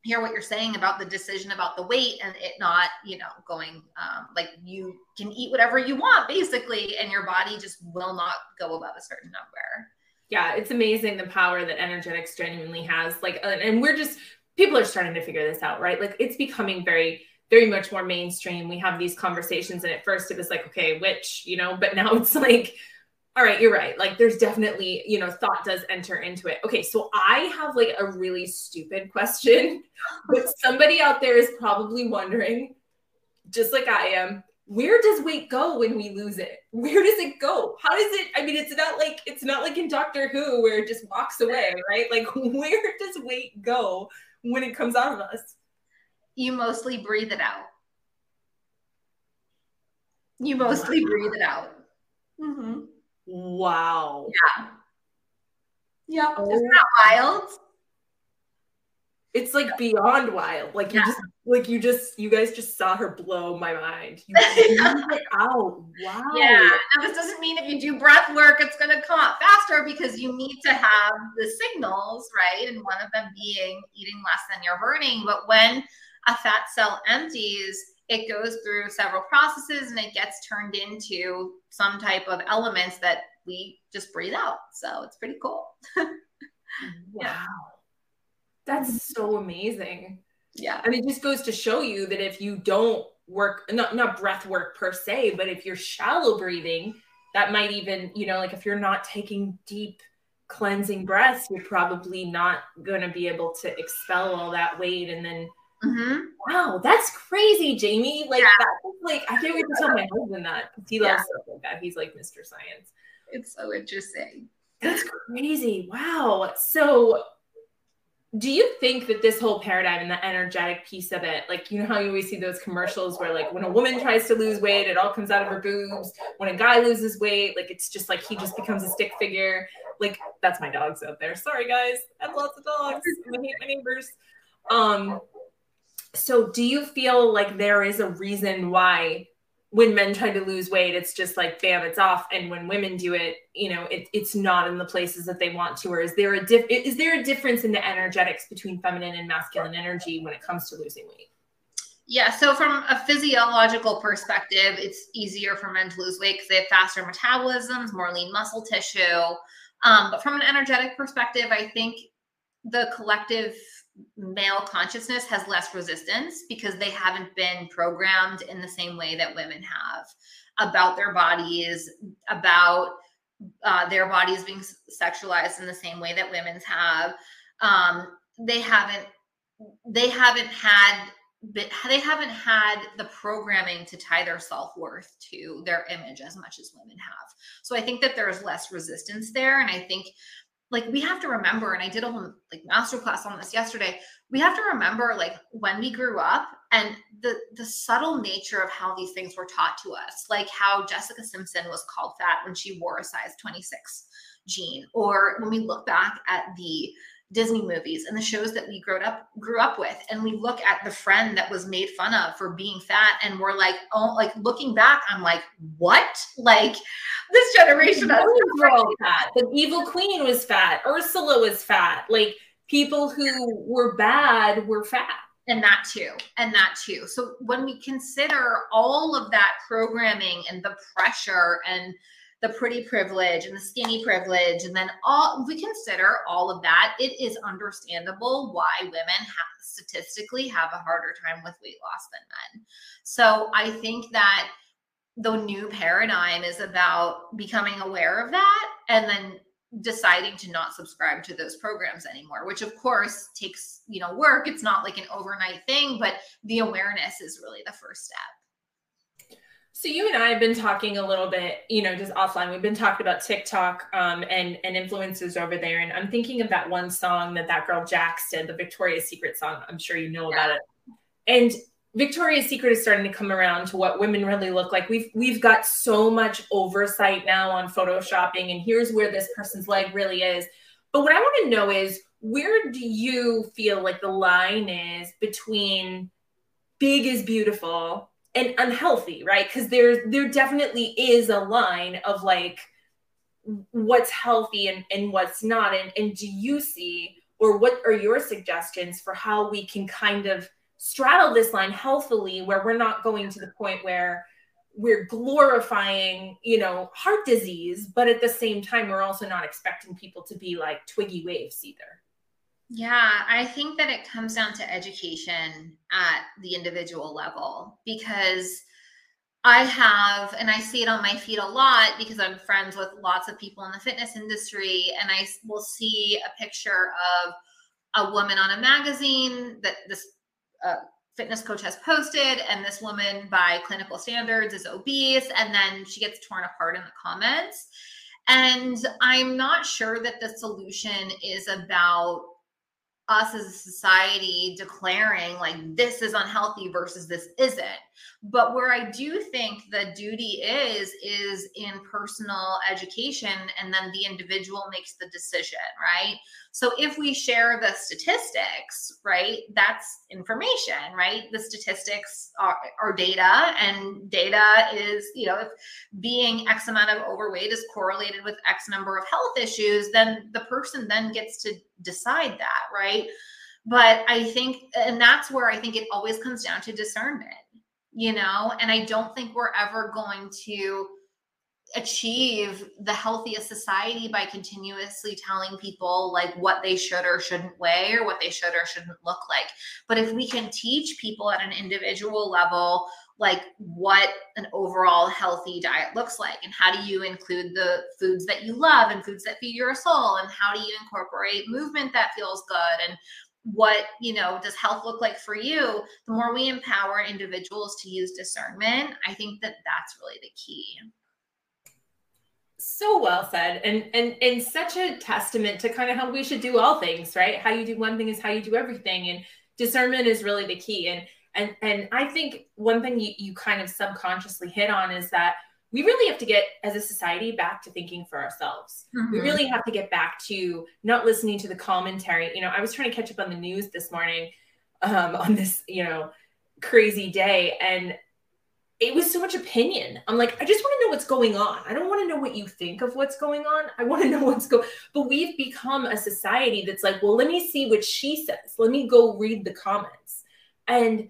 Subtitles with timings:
[0.02, 3.28] hear what you're saying about the decision about the weight and it not, you know,
[3.48, 8.14] going um, like you can eat whatever you want basically, and your body just will
[8.14, 9.88] not go above a certain number.
[10.28, 13.14] Yeah, it's amazing the power that energetics genuinely has.
[13.22, 14.18] Like, and we're just
[14.56, 16.00] people are starting to figure this out, right?
[16.00, 18.68] Like, it's becoming very very much more mainstream.
[18.68, 21.94] We have these conversations, and at first it was like, okay, which, you know, but
[21.94, 22.74] now it's like,
[23.37, 23.99] all right, you're right.
[23.99, 26.59] Like there's definitely, you know, thought does enter into it.
[26.64, 29.83] Okay, so I have like a really stupid question,
[30.29, 32.75] but somebody out there is probably wondering,
[33.51, 36.61] just like I am, where does weight go when we lose it?
[36.70, 37.77] Where does it go?
[37.83, 38.29] How does it?
[38.37, 41.40] I mean, it's not like it's not like in Doctor Who where it just walks
[41.40, 42.07] away, right?
[42.11, 44.09] Like where does weight go
[44.42, 45.57] when it comes out of us?
[46.37, 47.66] You mostly breathe it out.
[50.38, 51.73] You mostly breathe it out.
[52.40, 52.81] Mm-hmm.
[53.26, 54.28] Wow.
[54.58, 54.66] Yeah.
[56.06, 56.34] Yeah.
[56.37, 56.50] Oh.
[56.50, 57.50] Isn't that wild?
[59.32, 60.74] It's like beyond wild.
[60.76, 61.06] Like you yeah.
[61.06, 64.22] just like you just you guys just saw her blow my mind.
[64.28, 65.82] You it out.
[66.04, 66.22] Wow.
[66.37, 66.70] Yeah.
[66.96, 70.20] Now this doesn't mean if you do breath work, it's gonna come out faster because
[70.20, 72.68] you need to have the signals, right?
[72.68, 75.24] And one of them being eating less than you're burning.
[75.26, 75.82] But when
[76.28, 81.99] a fat cell empties, it goes through several processes and it gets turned into some
[81.99, 84.59] type of elements that we just breathe out.
[84.73, 85.67] So it's pretty cool.
[87.12, 87.47] wow.
[88.67, 90.19] That's so amazing.
[90.55, 90.81] Yeah.
[90.85, 94.21] I mean, it just goes to show you that if you don't work, not, not
[94.21, 96.95] breath work per se, but if you're shallow breathing,
[97.35, 100.01] that might even, you know, like if you're not taking deep
[100.49, 105.25] cleansing breaths, you're probably not going to be able to expel all that weight and
[105.25, 105.49] then
[105.85, 106.20] Mm-hmm.
[106.49, 108.27] Wow, that's crazy, Jaime.
[108.29, 108.49] Like yeah.
[108.59, 111.23] that's like I can't wait to tell my husband that he loves yeah.
[111.23, 111.83] stuff like that.
[111.83, 112.44] He's like Mr.
[112.44, 112.92] Science.
[113.33, 114.49] It's so interesting.
[114.81, 115.88] That's crazy.
[115.90, 116.53] Wow.
[116.57, 117.25] So
[118.37, 121.79] do you think that this whole paradigm and the energetic piece of it, like you
[121.79, 124.61] know how you always see those commercials where like when a woman tries to lose
[124.61, 126.12] weight, it all comes out of her boobs.
[126.38, 129.68] When a guy loses weight, like it's just like he just becomes a stick figure.
[130.01, 131.37] Like that's my dogs out there.
[131.37, 133.03] Sorry guys, I have lots of dogs.
[133.33, 134.09] I hate my neighbors.
[134.68, 135.20] Um,
[136.14, 139.27] so do you feel like there is a reason why
[139.74, 142.27] when men try to lose weight, it's just like bam, it's off.
[142.33, 145.50] And when women do it, you know, it, it's not in the places that they
[145.50, 145.88] want to.
[145.88, 149.27] Or is there a diff- is there a difference in the energetics between feminine and
[149.27, 151.27] masculine energy when it comes to losing weight?
[152.07, 156.57] Yeah, so from a physiological perspective, it's easier for men to lose weight because they
[156.57, 159.00] have faster metabolisms, more lean muscle tissue.
[159.85, 161.96] Um, but from an energetic perspective, I think
[162.64, 163.57] the collective
[164.16, 169.35] male consciousness has less resistance because they haven't been programmed in the same way that
[169.35, 170.07] women have
[170.59, 171.90] about their bodies,
[172.28, 172.90] about
[173.64, 174.62] uh, their bodies being
[175.02, 177.14] sexualized in the same way that women's have.
[177.61, 179.07] Um, they haven't
[179.87, 181.09] they haven't had
[181.52, 186.72] they haven't had the programming to tie their self-worth to their image as much as
[186.74, 187.28] women have
[187.62, 190.07] so i think that there's less resistance there and i think
[190.70, 193.53] like we have to remember and i did a whole like master class on this
[193.53, 193.98] yesterday
[194.31, 198.70] we have to remember like when we grew up and the the subtle nature of
[198.70, 202.55] how these things were taught to us like how jessica simpson was called fat when
[202.55, 204.07] she wore a size 26
[204.46, 206.90] jean or when we look back at the
[207.35, 210.61] Disney movies and the shows that we grew up grew up with, and we look
[210.62, 214.14] at the friend that was made fun of for being fat, and we're like, oh,
[214.14, 215.42] like looking back, I'm like,
[215.77, 216.18] what?
[216.38, 216.77] Like
[217.33, 219.31] this generation all fat.
[219.35, 220.81] The evil queen was fat.
[220.87, 222.07] Ursula was fat.
[222.09, 222.37] Like
[222.68, 225.18] people who were bad were fat.
[225.47, 226.12] And that too.
[226.38, 227.07] And that too.
[227.07, 231.94] So when we consider all of that programming and the pressure and
[232.44, 236.94] the pretty privilege and the skinny privilege and then all we consider all of that
[237.00, 242.20] it is understandable why women have statistically have a harder time with weight loss than
[242.61, 242.66] men.
[243.02, 244.50] So i think that
[245.16, 249.40] the new paradigm is about becoming aware of that and then
[249.80, 254.46] deciding to not subscribe to those programs anymore which of course takes you know work.
[254.46, 258.43] It's not like an overnight thing but the awareness is really the first step
[259.76, 262.52] so you and I have been talking a little bit, you know, just offline.
[262.52, 266.48] We've been talking about TikTok um, and and influencers over there, and I'm thinking of
[266.50, 269.62] that one song that that girl Jax did, the Victoria's Secret song.
[269.68, 270.37] I'm sure you know yeah.
[270.37, 270.62] about it.
[271.26, 271.52] And
[271.96, 274.88] Victoria's Secret is starting to come around to what women really look like.
[274.88, 279.92] We've we've got so much oversight now on photoshopping, and here's where this person's leg
[279.92, 280.46] really is.
[280.92, 285.12] But what I want to know is where do you feel like the line is
[285.20, 286.12] between
[286.78, 289.47] big is beautiful and unhealthy, right?
[289.47, 292.59] Because there there definitely is a line of like
[293.70, 295.75] what's healthy and, and what's not.
[295.75, 300.27] And, and do you see or what are your suggestions for how we can kind
[300.27, 304.25] of straddle this line healthily where we're not going to the point where
[304.77, 309.94] we're glorifying, you know, heart disease, but at the same time, we're also not expecting
[309.94, 312.03] people to be like twiggy waves either.
[312.70, 318.62] Yeah, I think that it comes down to education at the individual level because
[319.44, 322.88] I have, and I see it on my feed a lot because I'm friends with
[323.03, 326.90] lots of people in the fitness industry, and I will see a picture
[327.27, 327.35] of
[327.96, 330.07] a woman on a magazine that this
[330.64, 330.77] uh,
[331.18, 336.00] fitness coach has posted, and this woman, by clinical standards, is obese, and then she
[336.00, 337.68] gets torn apart in the comments.
[338.27, 342.22] And I'm not sure that the solution is about
[343.09, 347.67] us as a society declaring like this is unhealthy versus this isn't.
[348.22, 354.04] But where I do think the duty is, is in personal education, and then the
[354.04, 356.16] individual makes the decision, right?
[356.52, 361.24] So if we share the statistics, right, that's information, right?
[361.33, 365.48] The statistics are, are data, and data is, you know, if
[366.00, 370.40] being X amount of overweight is correlated with X number of health issues, then the
[370.42, 373.09] person then gets to decide that, right?
[373.66, 377.33] But I think, and that's where I think it always comes down to discernment,
[377.94, 380.88] you know, and I don't think we're ever going to
[381.76, 387.94] achieve the healthiest society by continuously telling people like what they should or shouldn't weigh
[387.94, 389.46] or what they should or shouldn't look like.
[389.88, 392.87] But if we can teach people at an individual level
[393.18, 398.26] like what an overall healthy diet looks like and how do you include the foods
[398.26, 401.92] that you love and foods that feed your soul and how do you incorporate movement
[401.92, 402.98] that feels good and
[403.44, 407.90] what you know does health look like for you the more we empower individuals to
[407.90, 410.78] use discernment i think that that's really the key.
[412.59, 416.40] So well said and and and such a testament to kind of how we should
[416.40, 417.37] do all things right?
[417.37, 419.24] How you do one thing is how you do everything and
[419.59, 423.61] discernment is really the key and and and i think one thing you, you kind
[423.61, 425.35] of subconsciously hit on is that
[425.74, 429.12] we really have to get as a society back to thinking for ourselves mm-hmm.
[429.12, 432.60] we really have to get back to not listening to the commentary you know i
[432.60, 434.30] was trying to catch up on the news this morning
[434.82, 436.10] um, on this you know
[436.62, 437.94] crazy day and
[438.80, 440.00] it was so much opinion.
[440.08, 441.60] I'm like, I just want to know what's going on.
[441.66, 443.70] I don't want to know what you think of what's going on.
[443.78, 444.68] I want to know what's going.
[444.92, 448.54] But we've become a society that's like, well, let me see what she says.
[448.58, 450.24] Let me go read the comments.
[450.66, 451.08] And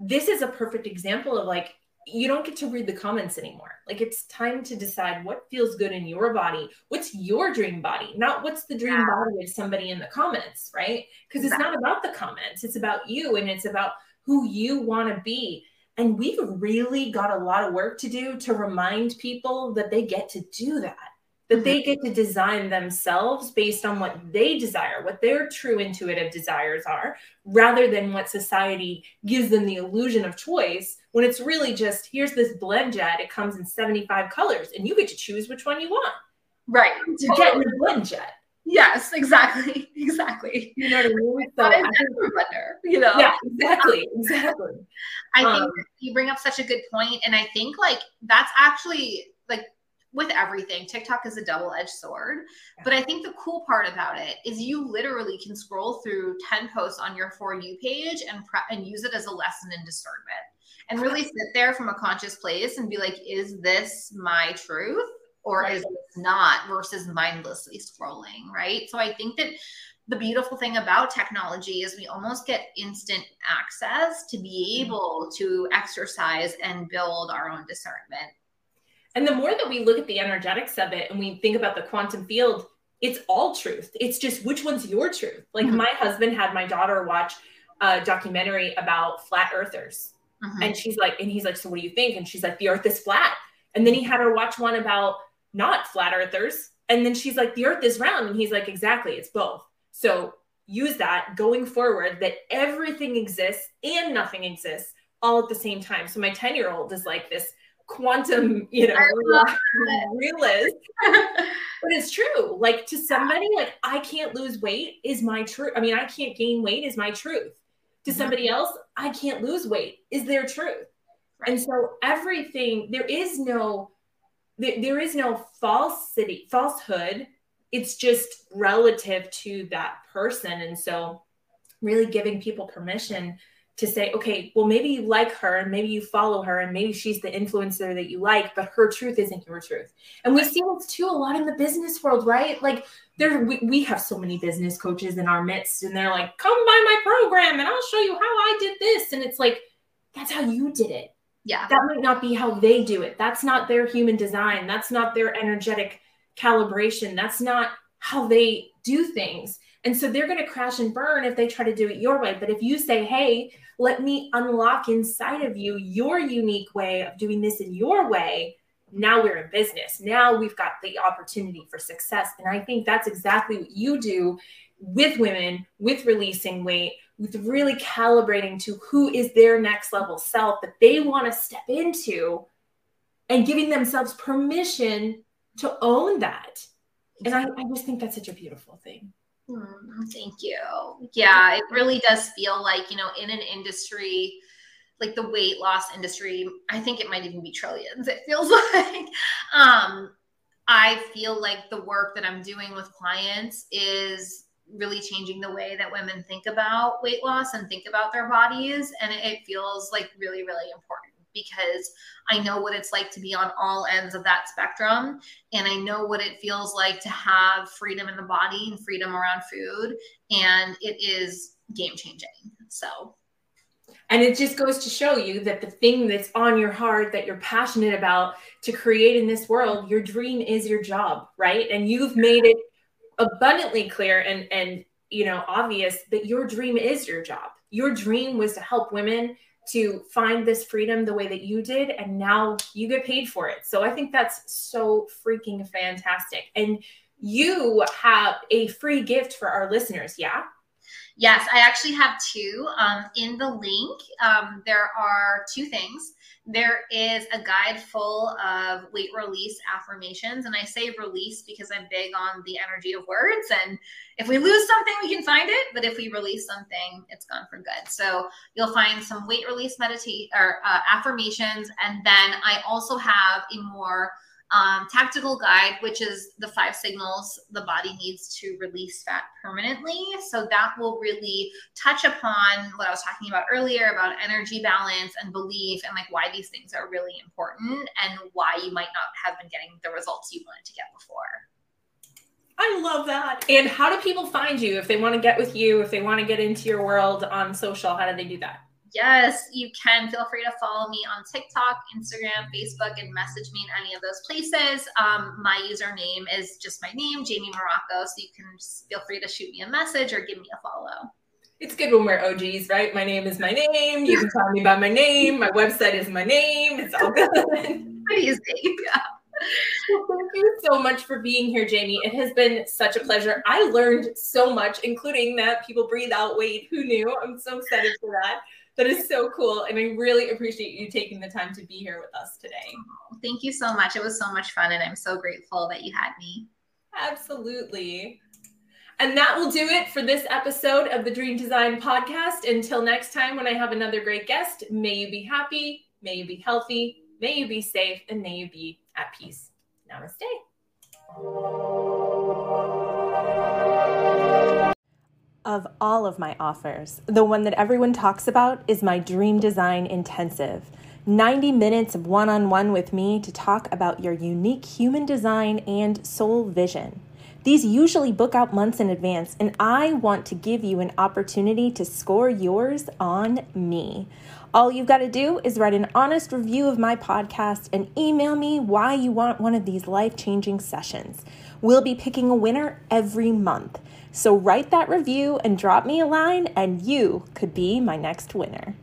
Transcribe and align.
this 0.00 0.28
is 0.28 0.42
a 0.42 0.48
perfect 0.48 0.86
example 0.86 1.38
of 1.38 1.46
like 1.46 1.74
you 2.06 2.26
don't 2.28 2.44
get 2.44 2.56
to 2.56 2.68
read 2.68 2.86
the 2.86 2.92
comments 2.92 3.38
anymore. 3.38 3.72
Like 3.86 4.00
it's 4.00 4.24
time 4.24 4.64
to 4.64 4.76
decide 4.76 5.24
what 5.24 5.48
feels 5.50 5.76
good 5.76 5.92
in 5.92 6.06
your 6.06 6.34
body. 6.34 6.68
What's 6.88 7.14
your 7.14 7.52
dream 7.52 7.80
body? 7.80 8.12
Not 8.16 8.42
what's 8.42 8.64
the 8.64 8.76
dream 8.76 8.94
yeah. 8.94 9.06
body 9.06 9.44
of 9.44 9.50
somebody 9.50 9.90
in 9.90 9.98
the 9.98 10.06
comments, 10.06 10.72
right? 10.74 11.04
Because 11.28 11.44
exactly. 11.44 11.66
it's 11.66 11.72
not 11.72 11.78
about 11.78 12.02
the 12.02 12.18
comments. 12.18 12.64
It's 12.64 12.76
about 12.76 13.08
you 13.08 13.36
and 13.36 13.48
it's 13.48 13.66
about 13.66 13.92
who 14.24 14.48
you 14.48 14.80
want 14.80 15.14
to 15.14 15.20
be 15.22 15.64
and 15.96 16.18
we've 16.18 16.38
really 16.42 17.10
got 17.10 17.30
a 17.30 17.44
lot 17.44 17.64
of 17.64 17.74
work 17.74 17.98
to 17.98 18.08
do 18.08 18.38
to 18.40 18.54
remind 18.54 19.18
people 19.18 19.74
that 19.74 19.90
they 19.90 20.02
get 20.02 20.28
to 20.30 20.40
do 20.56 20.80
that, 20.80 20.96
that 21.48 21.56
mm-hmm. 21.56 21.64
they 21.64 21.82
get 21.82 21.98
to 22.04 22.14
design 22.14 22.70
themselves 22.70 23.50
based 23.50 23.84
on 23.84 24.00
what 24.00 24.32
they 24.32 24.58
desire, 24.58 25.04
what 25.04 25.20
their 25.20 25.48
true 25.48 25.78
intuitive 25.78 26.32
desires 26.32 26.84
are, 26.86 27.16
rather 27.44 27.90
than 27.90 28.12
what 28.12 28.28
society 28.28 29.04
gives 29.26 29.50
them 29.50 29.66
the 29.66 29.76
illusion 29.76 30.24
of 30.24 30.36
choice 30.36 30.96
when 31.12 31.24
it's 31.24 31.40
really 31.40 31.74
just 31.74 32.08
here's 32.10 32.32
this 32.32 32.56
BlendJet, 32.56 33.20
it 33.20 33.30
comes 33.30 33.56
in 33.56 33.64
75 33.64 34.30
colors, 34.30 34.68
and 34.76 34.86
you 34.86 34.96
get 34.96 35.08
to 35.08 35.16
choose 35.16 35.48
which 35.48 35.64
one 35.64 35.80
you 35.80 35.90
want. 35.90 36.12
Right. 36.66 36.92
To 37.18 37.26
totally. 37.28 37.46
get 37.46 37.54
in 37.54 37.60
the 37.60 37.78
BlendJet. 37.80 38.30
Yes, 38.64 39.12
exactly. 39.12 39.88
Exactly. 40.02 40.72
You 40.76 40.90
know 40.90 40.96
what 40.96 41.06
I 41.06 41.08
mean? 41.10 41.46
So 41.56 41.70
is 41.70 42.32
blender, 42.34 42.72
you 42.82 42.98
know? 42.98 43.12
Yeah, 43.16 43.34
exactly. 43.44 44.08
Exactly. 44.16 44.72
I 45.36 45.44
um, 45.44 45.60
think 45.60 45.86
you 46.00 46.12
bring 46.12 46.28
up 46.28 46.40
such 46.40 46.58
a 46.58 46.64
good 46.64 46.80
point, 46.92 47.22
And 47.24 47.36
I 47.36 47.46
think 47.54 47.78
like 47.78 48.00
that's 48.22 48.50
actually 48.58 49.26
like 49.48 49.66
with 50.12 50.28
everything, 50.30 50.86
TikTok 50.86 51.24
is 51.24 51.36
a 51.36 51.44
double-edged 51.44 51.88
sword. 51.88 52.38
Yeah. 52.78 52.84
But 52.84 52.94
I 52.94 53.02
think 53.02 53.24
the 53.24 53.32
cool 53.38 53.64
part 53.64 53.86
about 53.88 54.18
it 54.18 54.36
is 54.44 54.60
you 54.60 54.84
literally 54.84 55.38
can 55.38 55.54
scroll 55.54 56.02
through 56.02 56.36
10 56.50 56.70
posts 56.74 56.98
on 56.98 57.16
your 57.16 57.30
For 57.38 57.54
You 57.54 57.78
page 57.80 58.24
and 58.28 58.44
pre- 58.44 58.76
and 58.76 58.84
use 58.84 59.04
it 59.04 59.14
as 59.14 59.26
a 59.26 59.32
lesson 59.32 59.70
in 59.72 59.84
discernment 59.84 60.51
and 60.90 61.00
really 61.00 61.22
sit 61.22 61.48
there 61.54 61.72
from 61.72 61.88
a 61.88 61.94
conscious 61.94 62.36
place 62.36 62.78
and 62.78 62.90
be 62.90 62.98
like, 62.98 63.18
is 63.26 63.60
this 63.60 64.12
my 64.14 64.52
truth? 64.56 65.08
or 65.44 65.62
right. 65.62 65.76
is 65.76 65.82
it 65.82 65.90
not 66.16 66.68
versus 66.68 67.08
mindlessly 67.08 67.78
scrolling, 67.78 68.50
right? 68.54 68.88
So 68.88 68.98
I 68.98 69.12
think 69.14 69.36
that 69.36 69.50
the 70.08 70.16
beautiful 70.16 70.56
thing 70.56 70.76
about 70.76 71.10
technology 71.10 71.82
is 71.82 71.96
we 71.96 72.06
almost 72.06 72.46
get 72.46 72.68
instant 72.76 73.24
access 73.48 74.26
to 74.26 74.38
be 74.38 74.80
mm-hmm. 74.80 74.86
able 74.86 75.30
to 75.36 75.68
exercise 75.72 76.54
and 76.62 76.88
build 76.88 77.30
our 77.30 77.50
own 77.50 77.64
discernment. 77.66 78.32
And 79.14 79.26
the 79.26 79.34
more 79.34 79.50
that 79.50 79.68
we 79.68 79.84
look 79.84 79.98
at 79.98 80.06
the 80.06 80.18
energetics 80.18 80.78
of 80.78 80.92
it 80.92 81.10
and 81.10 81.18
we 81.18 81.36
think 81.36 81.56
about 81.56 81.76
the 81.76 81.82
quantum 81.82 82.24
field, 82.26 82.66
it's 83.00 83.20
all 83.28 83.54
truth. 83.54 83.90
It's 84.00 84.18
just 84.18 84.44
which 84.44 84.64
one's 84.64 84.86
your 84.86 85.12
truth. 85.12 85.44
Like 85.54 85.66
mm-hmm. 85.66 85.76
my 85.76 85.90
husband 85.98 86.36
had 86.36 86.54
my 86.54 86.66
daughter 86.66 87.04
watch 87.04 87.34
a 87.80 88.00
documentary 88.00 88.74
about 88.74 89.26
flat 89.28 89.50
earthers. 89.54 90.14
Mm-hmm. 90.44 90.62
And 90.62 90.76
she's 90.76 90.96
like, 90.96 91.20
and 91.20 91.30
he's 91.30 91.44
like, 91.44 91.56
so 91.56 91.68
what 91.68 91.80
do 91.80 91.86
you 91.86 91.94
think? 91.94 92.16
And 92.16 92.26
she's 92.26 92.42
like, 92.42 92.58
the 92.58 92.68
earth 92.68 92.84
is 92.86 93.00
flat. 93.00 93.34
And 93.74 93.86
then 93.86 93.94
he 93.94 94.02
had 94.02 94.20
her 94.20 94.34
watch 94.34 94.58
one 94.58 94.74
about 94.74 95.16
not 95.54 95.88
flat 95.88 96.12
earthers. 96.14 96.70
And 96.88 97.06
then 97.06 97.14
she's 97.14 97.36
like, 97.36 97.54
the 97.54 97.66
earth 97.66 97.84
is 97.84 98.00
round. 98.00 98.28
And 98.28 98.36
he's 98.36 98.50
like, 98.50 98.68
exactly, 98.68 99.12
it's 99.12 99.30
both. 99.30 99.62
So 99.92 100.34
use 100.66 100.96
that 100.96 101.34
going 101.36 101.66
forward 101.66 102.18
that 102.20 102.34
everything 102.50 103.16
exists 103.16 103.68
and 103.82 104.14
nothing 104.14 104.44
exists 104.44 104.92
all 105.20 105.42
at 105.42 105.48
the 105.48 105.54
same 105.54 105.80
time. 105.80 106.08
So 106.08 106.20
my 106.20 106.30
10 106.30 106.56
year 106.56 106.70
old 106.70 106.92
is 106.92 107.06
like 107.06 107.30
this 107.30 107.52
quantum, 107.86 108.68
you 108.70 108.88
know, 108.88 108.96
realist. 110.14 110.76
but 111.02 111.92
it's 111.92 112.10
true. 112.10 112.56
Like 112.58 112.86
to 112.86 112.98
somebody, 112.98 113.48
like 113.54 113.74
I 113.82 114.00
can't 114.00 114.34
lose 114.34 114.60
weight 114.60 114.96
is 115.04 115.22
my 115.22 115.42
truth. 115.44 115.72
I 115.76 115.80
mean, 115.80 115.94
I 115.94 116.04
can't 116.04 116.36
gain 116.36 116.62
weight 116.62 116.84
is 116.84 116.96
my 116.96 117.10
truth. 117.10 117.52
To 118.04 118.10
mm-hmm. 118.10 118.18
somebody 118.18 118.48
else, 118.48 118.70
I 118.96 119.10
can't 119.10 119.42
lose 119.42 119.66
weight 119.66 119.98
is 120.10 120.24
their 120.24 120.44
truth. 120.46 120.86
Right. 121.40 121.50
And 121.50 121.60
so 121.60 121.90
everything, 122.02 122.88
there 122.90 123.04
is 123.06 123.38
no 123.38 123.90
there, 124.58 124.80
there 124.80 125.00
is 125.00 125.14
no 125.14 125.44
falsity, 125.60 126.46
falsehood. 126.50 127.26
It's 127.70 127.96
just 127.96 128.44
relative 128.54 129.30
to 129.30 129.66
that 129.70 129.96
person. 130.12 130.52
And 130.52 130.78
so, 130.78 131.22
really 131.80 132.06
giving 132.06 132.40
people 132.40 132.66
permission 132.66 133.38
to 133.78 133.86
say, 133.86 134.12
okay, 134.12 134.52
well, 134.54 134.66
maybe 134.66 134.90
you 134.90 135.02
like 135.02 135.32
her 135.32 135.56
and 135.56 135.70
maybe 135.70 135.88
you 135.88 136.02
follow 136.02 136.42
her 136.42 136.60
and 136.60 136.72
maybe 136.72 136.92
she's 136.92 137.20
the 137.20 137.30
influencer 137.30 137.94
that 137.94 138.10
you 138.10 138.18
like, 138.20 138.54
but 138.54 138.70
her 138.74 138.90
truth 138.90 139.18
isn't 139.18 139.46
your 139.46 139.60
truth. 139.60 139.92
And 140.24 140.34
we 140.34 140.44
see 140.44 140.60
this 140.78 140.86
too 140.86 141.06
a 141.06 141.10
lot 141.10 141.36
in 141.36 141.46
the 141.46 141.54
business 141.54 142.02
world, 142.02 142.26
right? 142.26 142.62
Like 142.62 142.86
there 143.16 143.44
we, 143.44 143.60
we 143.62 143.82
have 143.84 144.00
so 144.00 144.18
many 144.18 144.38
business 144.38 144.76
coaches 144.76 145.16
in 145.16 145.26
our 145.26 145.42
midst 145.42 145.82
and 145.84 145.96
they're 145.96 146.10
like, 146.10 146.36
come 146.36 146.66
buy 146.66 146.82
my 146.84 147.00
program 147.02 147.60
and 147.60 147.68
I'll 147.68 147.82
show 147.90 148.00
you 148.00 148.14
how 148.14 148.20
I 148.20 148.56
did 148.60 148.76
this. 148.78 149.12
And 149.12 149.22
it's 149.22 149.38
like, 149.38 149.58
that's 150.14 150.30
how 150.30 150.42
you 150.42 150.72
did 150.72 150.90
it. 150.90 151.14
Yeah. 151.44 151.66
That 151.68 151.80
might 151.86 152.02
not 152.02 152.20
be 152.20 152.34
how 152.34 152.54
they 152.54 152.84
do 152.84 153.02
it. 153.02 153.16
That's 153.18 153.42
not 153.42 153.68
their 153.68 153.86
human 153.86 154.16
design. 154.16 154.66
That's 154.66 154.90
not 154.90 155.14
their 155.14 155.34
energetic 155.34 156.00
calibration. 156.36 157.16
That's 157.16 157.40
not 157.40 157.70
how 157.98 158.28
they 158.28 158.68
do 158.84 159.06
things. 159.06 159.58
And 159.84 159.96
so 159.96 160.10
they're 160.10 160.28
going 160.28 160.38
to 160.38 160.46
crash 160.46 160.78
and 160.78 160.94
burn 160.94 161.24
if 161.24 161.36
they 161.36 161.48
try 161.48 161.64
to 161.64 161.74
do 161.74 161.88
it 161.88 161.96
your 161.96 162.20
way. 162.20 162.36
But 162.38 162.50
if 162.50 162.62
you 162.62 162.78
say, 162.78 163.04
hey, 163.04 163.52
let 163.78 164.02
me 164.02 164.30
unlock 164.32 164.88
inside 164.88 165.42
of 165.42 165.56
you 165.56 165.76
your 165.76 166.20
unique 166.20 166.74
way 166.74 167.02
of 167.02 167.18
doing 167.18 167.40
this 167.40 167.60
in 167.60 167.74
your 167.74 168.08
way, 168.08 168.56
now 168.92 169.22
we're 169.22 169.38
in 169.38 169.50
business. 169.50 170.00
Now 170.00 170.36
we've 170.36 170.56
got 170.56 170.72
the 170.82 170.98
opportunity 170.98 171.66
for 171.70 171.78
success. 171.78 172.28
And 172.38 172.46
I 172.46 172.60
think 172.60 172.86
that's 172.86 173.08
exactly 173.08 173.58
what 173.58 173.70
you 173.72 174.00
do 174.00 174.38
with 174.78 175.18
women, 175.18 175.66
with 175.78 176.04
releasing 176.04 176.62
weight, 176.62 176.92
with 177.18 177.34
really 177.36 177.74
calibrating 177.76 178.62
to 178.64 178.78
who 178.90 179.08
is 179.08 179.32
their 179.32 179.60
next 179.60 179.92
level 179.92 180.18
self 180.18 180.60
that 180.60 180.74
they 180.80 181.00
want 181.00 181.26
to 181.26 181.32
step 181.32 181.62
into 181.68 182.44
and 183.28 183.46
giving 183.46 183.70
themselves 183.70 184.12
permission 184.14 185.22
to 185.58 185.76
own 185.80 186.18
that. 186.20 186.66
And 187.24 187.34
I, 187.34 187.44
I 187.44 187.64
just 187.74 187.86
think 187.86 188.00
that's 188.00 188.16
such 188.16 188.28
a 188.28 188.32
beautiful 188.32 188.80
thing. 188.82 189.12
Mm, 189.52 190.12
thank 190.12 190.34
you. 190.40 190.56
Yeah, 191.12 191.54
it 191.56 191.64
really 191.70 192.00
does 192.08 192.30
feel 192.30 192.62
like, 192.62 192.90
you 192.90 192.96
know, 192.96 193.10
in 193.20 193.30
an 193.30 193.40
industry 193.40 194.32
like 195.00 195.16
the 195.16 195.28
weight 195.30 195.58
loss 195.58 195.92
industry, 195.96 196.48
I 196.70 196.78
think 196.78 197.00
it 197.00 197.10
might 197.10 197.24
even 197.26 197.42
be 197.42 197.50
trillions. 197.50 198.06
It 198.06 198.22
feels 198.24 198.50
like 198.74 199.08
um 199.52 200.12
I 200.68 201.02
feel 201.12 201.40
like 201.40 201.68
the 201.70 201.82
work 201.82 202.14
that 202.14 202.24
I'm 202.24 202.40
doing 202.42 202.72
with 202.74 202.92
clients 202.92 203.66
is 203.72 204.44
really 204.72 205.00
changing 205.00 205.40
the 205.40 205.52
way 205.52 205.76
that 205.76 205.90
women 205.90 206.24
think 206.28 206.46
about 206.46 207.02
weight 207.02 207.22
loss 207.24 207.54
and 207.54 207.68
think 207.68 207.84
about 207.88 208.12
their 208.12 208.28
bodies. 208.28 208.92
And 209.00 209.12
it 209.12 209.40
feels 209.44 209.90
like 209.92 210.10
really, 210.18 210.44
really 210.44 210.70
important 210.72 211.01
because 211.34 211.90
I 212.30 212.38
know 212.40 212.60
what 212.60 212.74
it's 212.74 212.92
like 212.92 213.10
to 213.12 213.20
be 213.20 213.34
on 213.34 213.50
all 213.60 213.86
ends 213.90 214.14
of 214.14 214.24
that 214.24 214.48
spectrum. 214.48 215.20
And 215.52 215.66
I 215.66 215.76
know 215.76 216.04
what 216.04 216.20
it 216.20 216.40
feels 216.40 216.74
like 216.74 217.00
to 217.00 217.08
have 217.08 217.70
freedom 217.70 218.08
in 218.08 218.16
the 218.16 218.22
body 218.22 218.68
and 218.70 218.84
freedom 218.84 219.14
around 219.14 219.42
food. 219.50 219.96
And 220.30 220.76
it 220.80 221.02
is 221.02 221.56
game 221.74 221.96
changing. 221.96 222.28
So. 222.68 223.16
And 224.10 224.22
it 224.22 224.36
just 224.36 224.56
goes 224.56 224.78
to 224.84 224.90
show 224.90 225.16
you 225.16 225.40
that 225.40 225.60
the 225.60 225.70
thing 225.70 226.06
that's 226.06 226.30
on 226.34 226.58
your 226.58 226.70
heart 226.70 227.12
that 227.12 227.26
you're 227.26 227.36
passionate 227.36 227.94
about 227.94 228.34
to 228.62 228.72
create 228.72 229.16
in 229.16 229.26
this 229.26 229.48
world, 229.48 229.88
your 229.88 230.02
dream 230.02 230.40
is 230.40 230.68
your 230.68 230.82
job, 230.82 231.28
right? 231.38 231.68
And 231.70 231.88
you've 231.88 232.16
made 232.16 232.44
it 232.44 232.56
abundantly 233.18 233.88
clear 233.88 234.20
and 234.20 234.50
and 234.50 234.84
you 235.10 235.24
know 235.24 235.44
obvious 235.46 235.98
that 236.10 236.26
your 236.26 236.46
dream 236.46 236.76
is 236.76 237.06
your 237.06 237.22
job 237.22 237.50
your 237.70 237.94
dream 237.94 238.38
was 238.38 238.54
to 238.54 238.60
help 238.60 238.92
women 238.92 239.36
to 239.70 240.02
find 240.10 240.46
this 240.46 240.64
freedom 240.64 241.04
the 241.04 241.14
way 241.14 241.28
that 241.28 241.42
you 241.42 241.62
did 241.62 241.90
and 241.90 242.18
now 242.18 242.56
you 242.74 242.88
get 242.88 243.04
paid 243.04 243.28
for 243.28 243.48
it. 243.48 243.64
So 243.64 243.82
i 243.82 243.90
think 243.90 244.12
that's 244.12 244.52
so 244.52 245.08
freaking 245.24 245.66
fantastic. 245.68 246.44
And 246.56 246.82
you 247.24 247.84
have 247.96 248.36
a 248.50 248.66
free 248.66 249.02
gift 249.02 249.34
for 249.34 249.48
our 249.48 249.70
listeners 249.70 250.16
yeah 250.18 250.42
Yes, 251.16 251.46
I 251.52 251.60
actually 251.60 251.92
have 251.92 252.20
two. 252.22 252.66
Um, 252.78 253.04
in 253.16 253.36
the 253.36 253.48
link, 253.48 254.00
um, 254.22 254.62
there 254.64 254.90
are 254.98 255.44
two 255.54 255.66
things. 255.66 256.14
There 256.46 256.80
is 256.90 257.26
a 257.32 257.38
guide 257.38 257.80
full 257.80 258.34
of 258.44 258.92
weight 258.92 259.10
release 259.16 259.58
affirmations. 259.72 260.46
And 260.46 260.56
I 260.56 260.64
say 260.64 260.92
release 260.98 261.42
because 261.42 261.70
I'm 261.70 261.86
big 261.90 262.12
on 262.16 262.42
the 262.44 262.58
energy 262.58 262.94
of 262.94 263.06
words. 263.06 263.46
And 263.64 263.78
if 264.18 264.26
we 264.26 264.38
lose 264.38 264.66
something, 264.66 264.94
we 265.02 265.14
can 265.14 265.22
find 265.22 265.48
it. 265.48 265.66
But 265.72 265.84
if 265.84 265.96
we 265.98 266.08
release 266.08 266.46
something, 266.46 267.04
it's 267.10 267.26
gone 267.26 267.46
for 267.48 267.58
good. 267.58 267.88
So 267.88 268.28
you'll 268.54 268.72
find 268.72 269.02
some 269.02 269.28
weight 269.28 269.46
release 269.46 269.78
meditate 269.78 270.30
or 270.34 270.56
uh, 270.64 270.80
affirmations. 270.90 271.70
And 271.84 272.04
then 272.04 272.34
I 272.42 272.60
also 272.66 272.96
have 272.96 273.42
a 273.52 273.60
more 273.60 274.10
um, 274.52 274.86
tactical 274.92 275.38
guide, 275.38 275.78
which 275.80 276.02
is 276.02 276.32
the 276.38 276.48
five 276.48 276.76
signals 276.76 277.40
the 277.50 277.62
body 277.62 277.96
needs 277.96 278.36
to 278.38 278.56
release 278.60 279.02
fat 279.02 279.22
permanently. 279.42 279.98
So 280.30 280.46
that 280.50 280.74
will 280.78 280.98
really 281.00 281.50
touch 281.74 282.04
upon 282.04 282.72
what 282.76 282.86
I 282.86 282.90
was 282.90 283.02
talking 283.02 283.28
about 283.28 283.44
earlier 283.50 283.90
about 283.92 284.16
energy 284.22 284.60
balance 284.62 285.14
and 285.22 285.32
belief 285.32 285.80
and 285.86 285.94
like 285.94 286.10
why 286.10 286.30
these 286.32 286.50
things 286.50 286.74
are 286.74 286.90
really 286.90 287.14
important 287.24 287.88
and 288.04 288.18
why 288.34 288.58
you 288.62 288.72
might 288.72 288.92
not 288.92 289.10
have 289.24 289.38
been 289.40 289.48
getting 289.48 289.78
the 289.82 289.90
results 289.90 290.30
you 290.32 290.42
wanted 290.46 290.66
to 290.66 290.72
get 290.74 290.84
before. 290.98 291.48
I 292.58 292.80
love 292.82 293.06
that. 293.06 293.44
And 293.48 293.66
how 293.66 293.94
do 293.94 294.00
people 294.02 294.26
find 294.26 294.60
you 294.60 294.78
if 294.78 294.86
they 294.86 294.96
want 294.96 295.14
to 295.14 295.20
get 295.20 295.38
with 295.38 295.56
you, 295.56 295.80
if 295.80 295.90
they 295.90 296.02
want 296.02 296.20
to 296.20 296.26
get 296.26 296.38
into 296.38 296.68
your 296.68 296.84
world 296.84 297.24
on 297.24 297.54
social? 297.54 297.96
How 297.96 298.10
do 298.10 298.16
they 298.16 298.28
do 298.28 298.38
that? 298.38 298.60
Yes, 298.94 299.48
you 299.52 299.70
can. 299.70 300.10
Feel 300.10 300.26
free 300.28 300.44
to 300.44 300.52
follow 300.60 300.88
me 300.90 300.98
on 301.16 301.24
TikTok, 301.24 301.78
Instagram, 301.96 302.48
Facebook, 302.54 303.00
and 303.00 303.12
message 303.12 303.50
me 303.52 303.64
in 303.64 303.84
any 303.84 303.94
of 303.94 304.02
those 304.02 304.20
places. 304.26 304.86
Um, 305.00 305.38
my 305.42 305.66
username 305.70 306.24
is 306.38 306.58
just 306.58 306.82
my 306.82 306.90
name, 306.92 307.24
Jaime 307.24 307.50
Morocco. 307.50 308.06
So 308.06 308.12
you 308.18 308.28
can 308.36 308.44
feel 308.90 309.00
free 309.06 309.20
to 309.20 309.28
shoot 309.28 309.50
me 309.50 309.62
a 309.62 309.68
message 309.68 310.12
or 310.12 310.20
give 310.20 310.38
me 310.38 310.48
a 310.52 310.60
follow. 310.60 311.10
It's 311.58 311.74
good 311.74 311.92
when 311.92 312.04
we're 312.04 312.20
OGs, 312.20 312.68
right? 312.68 312.94
My 312.94 313.04
name 313.04 313.26
is 313.26 313.38
my 313.38 313.50
name. 313.50 314.04
You 314.04 314.18
can 314.18 314.28
tell 314.30 314.50
me 314.50 314.60
by 314.60 314.76
my 314.76 314.88
name. 314.88 315.38
My 315.38 315.50
website 315.50 315.94
is 315.94 316.08
my 316.08 316.24
name. 316.24 316.80
It's 316.80 316.92
all 316.92 317.12
good. 317.12 317.30
Pretty 318.06 318.22
easy. 318.22 318.40
Yeah. 318.84 319.00
Well, 319.90 320.06
thank 320.08 320.30
you 320.34 320.58
so 320.70 320.82
much 320.82 321.04
for 321.04 321.20
being 321.20 321.46
here, 321.46 321.66
Jaime. 321.68 321.98
It 322.04 322.14
has 322.14 322.32
been 322.32 322.66
such 322.66 322.96
a 322.96 323.00
pleasure. 323.00 323.42
I 323.46 323.70
learned 323.70 324.18
so 324.18 324.52
much, 324.52 324.80
including 324.80 325.34
that 325.36 325.66
people 325.66 325.88
breathe 325.88 326.12
out 326.12 326.36
weight. 326.36 326.68
Who 326.70 326.84
knew? 326.84 327.16
I'm 327.22 327.38
so 327.38 327.58
excited 327.58 327.92
for 328.00 328.10
that 328.22 328.40
that 328.76 328.86
is 328.86 329.08
so 329.08 329.30
cool. 329.30 329.64
And 329.64 329.78
I 329.78 329.94
really 329.96 330.30
appreciate 330.30 330.78
you 330.78 330.90
taking 330.90 331.20
the 331.20 331.28
time 331.28 331.54
to 331.54 331.66
be 331.66 331.74
here 331.74 332.00
with 332.00 332.14
us 332.14 332.38
today. 332.38 332.54
Oh, 332.74 333.16
thank 333.22 333.42
you 333.42 333.52
so 333.52 333.74
much. 333.74 333.96
It 333.96 334.02
was 334.02 334.18
so 334.18 334.32
much 334.32 334.52
fun. 334.52 334.72
And 334.72 334.82
I'm 334.82 334.96
so 334.96 335.16
grateful 335.16 335.68
that 335.68 335.82
you 335.82 335.92
had 335.92 336.12
me. 336.18 336.48
Absolutely. 336.98 338.20
And 338.98 339.16
that 339.16 339.36
will 339.36 339.50
do 339.50 339.66
it 339.66 339.88
for 339.88 340.02
this 340.02 340.26
episode 340.30 340.88
of 340.88 341.04
the 341.04 341.10
Dream 341.10 341.36
Design 341.36 341.80
Podcast. 341.80 342.48
Until 342.48 342.82
next 342.82 343.12
time, 343.12 343.36
when 343.36 343.46
I 343.46 343.52
have 343.52 343.72
another 343.72 344.00
great 344.00 344.26
guest, 344.26 344.64
may 344.70 344.94
you 344.94 345.10
be 345.10 345.22
happy, 345.22 345.86
may 346.02 346.14
you 346.14 346.26
be 346.26 346.36
healthy, 346.36 347.02
may 347.20 347.34
you 347.34 347.48
be 347.48 347.60
safe, 347.60 348.00
and 348.08 348.22
may 348.22 348.36
you 348.36 348.50
be 348.50 348.80
at 348.96 349.12
peace. 349.18 349.50
Namaste. 349.90 350.22
Of 355.44 355.66
all 355.80 356.06
of 356.06 356.20
my 356.20 356.36
offers, 356.38 357.02
the 357.06 357.24
one 357.24 357.42
that 357.42 357.54
everyone 357.54 357.92
talks 357.92 358.28
about 358.28 358.62
is 358.68 358.80
my 358.80 359.00
Dream 359.00 359.40
Design 359.40 359.86
Intensive. 359.86 360.70
90 361.04 361.50
minutes 361.50 361.96
of 361.96 362.06
one 362.06 362.28
on 362.28 362.48
one 362.48 362.70
with 362.70 362.92
me 362.92 363.18
to 363.18 363.32
talk 363.32 363.66
about 363.72 364.04
your 364.04 364.12
unique 364.12 364.64
human 364.64 365.04
design 365.04 365.58
and 365.66 366.06
soul 366.06 366.44
vision. 366.44 367.00
These 367.42 367.64
usually 367.64 368.12
book 368.12 368.36
out 368.36 368.54
months 368.54 368.78
in 368.78 368.88
advance, 368.88 369.34
and 369.40 369.56
I 369.58 369.94
want 369.94 370.26
to 370.26 370.36
give 370.36 370.62
you 370.62 370.78
an 370.78 370.92
opportunity 370.96 371.72
to 371.72 371.84
score 371.84 372.30
yours 372.30 372.88
on 373.00 373.40
me. 373.52 374.06
All 374.54 374.70
you've 374.70 374.86
got 374.86 374.98
to 374.98 375.08
do 375.08 375.40
is 375.42 375.58
write 375.58 375.74
an 375.74 375.88
honest 375.92 376.30
review 376.30 376.68
of 376.68 376.78
my 376.78 376.94
podcast 376.94 377.68
and 377.72 377.90
email 377.98 378.36
me 378.36 378.60
why 378.60 378.94
you 378.94 379.10
want 379.10 379.40
one 379.40 379.56
of 379.56 379.64
these 379.64 379.88
life 379.88 380.14
changing 380.14 380.60
sessions. 380.60 381.24
We'll 381.60 381.82
be 381.82 381.96
picking 381.96 382.30
a 382.30 382.36
winner 382.36 382.80
every 382.92 383.32
month. 383.32 383.80
So 384.12 384.36
write 384.36 384.70
that 384.70 384.90
review 384.90 385.40
and 385.42 385.56
drop 385.56 385.86
me 385.86 386.00
a 386.00 386.06
line, 386.06 386.48
and 386.54 386.82
you 386.82 387.24
could 387.34 387.54
be 387.54 387.80
my 387.80 387.96
next 387.96 388.34
winner. 388.34 388.76